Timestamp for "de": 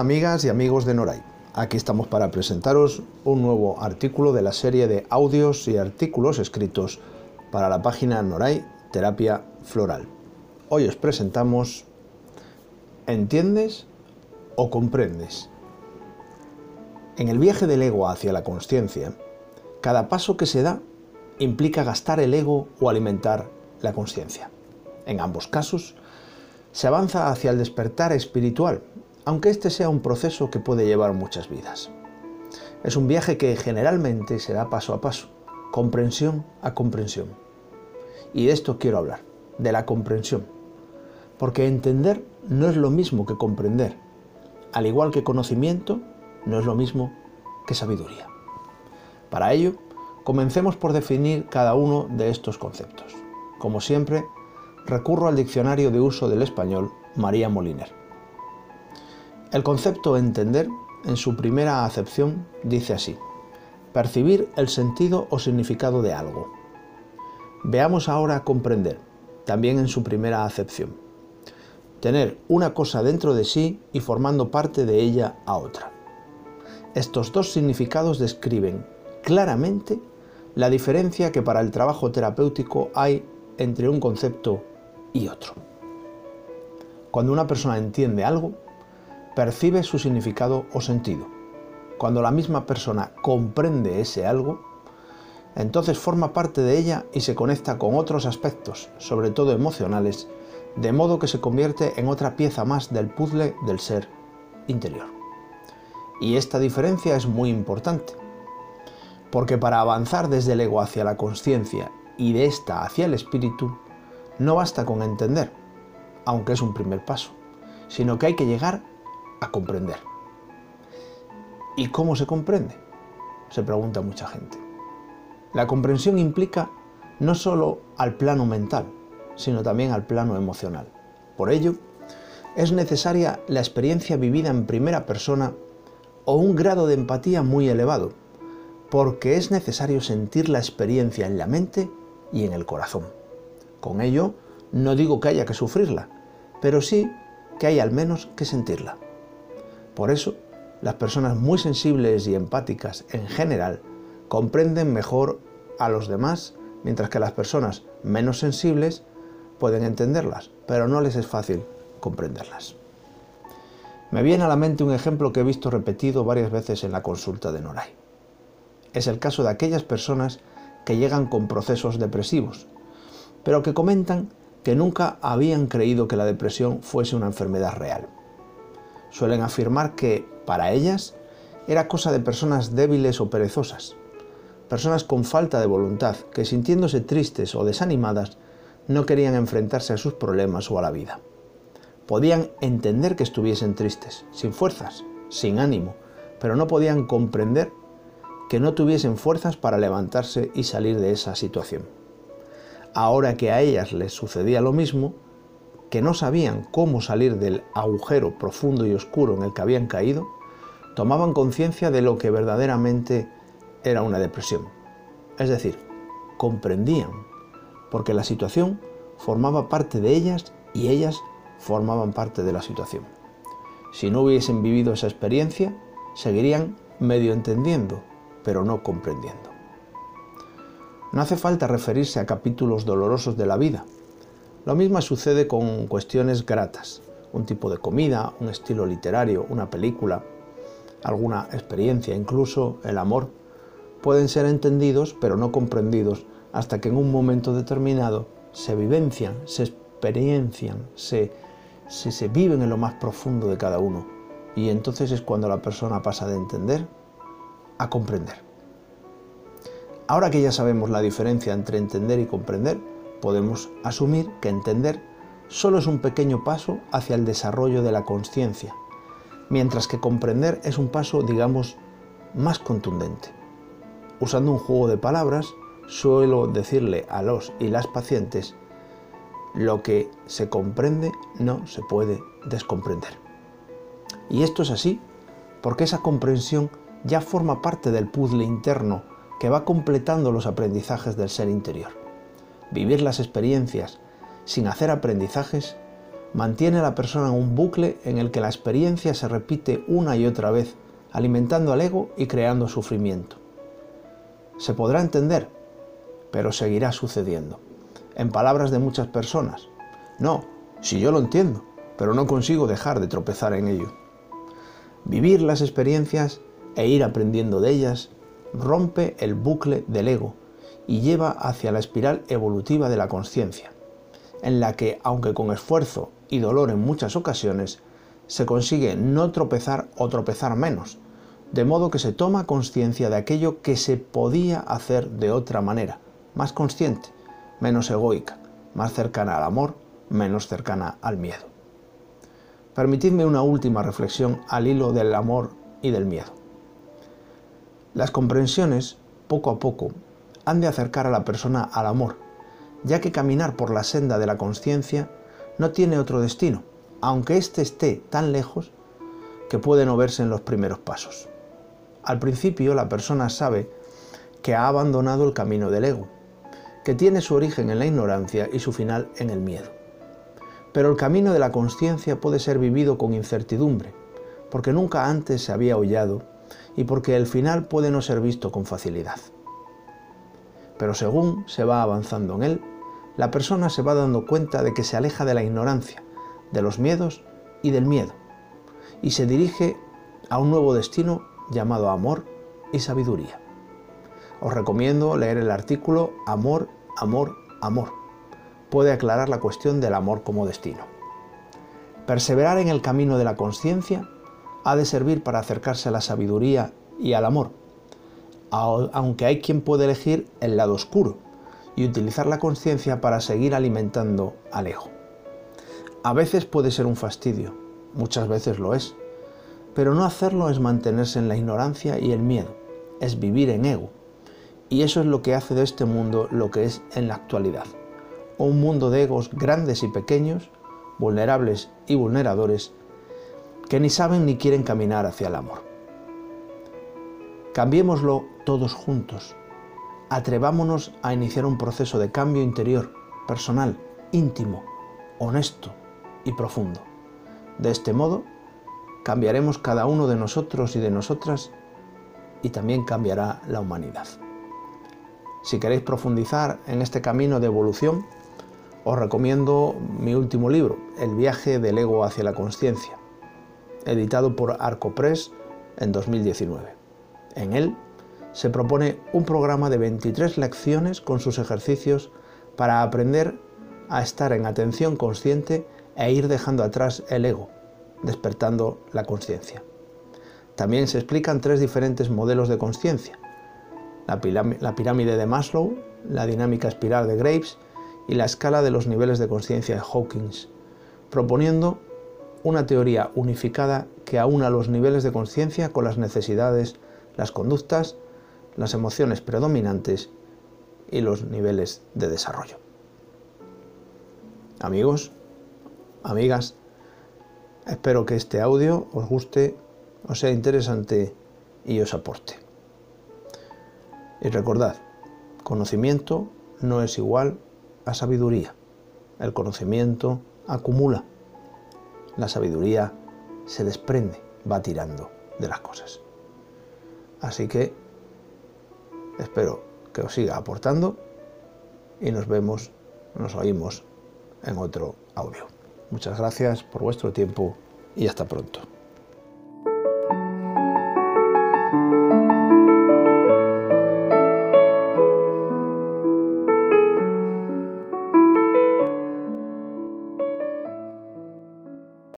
0.86-0.94, 4.32-4.40, 4.88-5.06, 38.46-38.52, 39.56-39.70, 52.10-52.30, 55.92-56.00, 66.02-66.12, 73.34-73.42, 74.86-75.00, 96.62-96.78, 100.76-100.92, 112.32-112.44, 136.86-136.94, 167.52-167.60, 169.42-169.50, 182.12-182.20, 185.60-185.66, 200.98-201.12, 211.90-212.02, 220.00-220.14, 222.42-222.52, 233.36-233.46, 237.70-237.78, 253.48-253.56, 256.26-256.36, 267.82-267.92, 274.88-274.98, 308.70-308.78, 313.00-313.08, 317.60-317.70, 322.88-322.96, 331.52-331.64, 333.08-333.14, 335.10-335.30, 350.60-350.66, 354.18-354.26, 371.32-371.38, 384.62-384.72, 385.26-385.34, 386.52-386.62, 403.18-403.24, 404.76-404.86, 425.54-425.62, 428.90-429.02, 441.98-442.12, 447.58-447.72, 450.06-450.14, 450.78-450.92, 457.40-457.46, 469.70-469.78, 482.48-482.58, 485.16-485.26, 487.06-487.16, 488.62-488.70, 489.18-489.28, 489.76-489.82, 495.02-495.12, 501.94-502.08, 525.38-525.48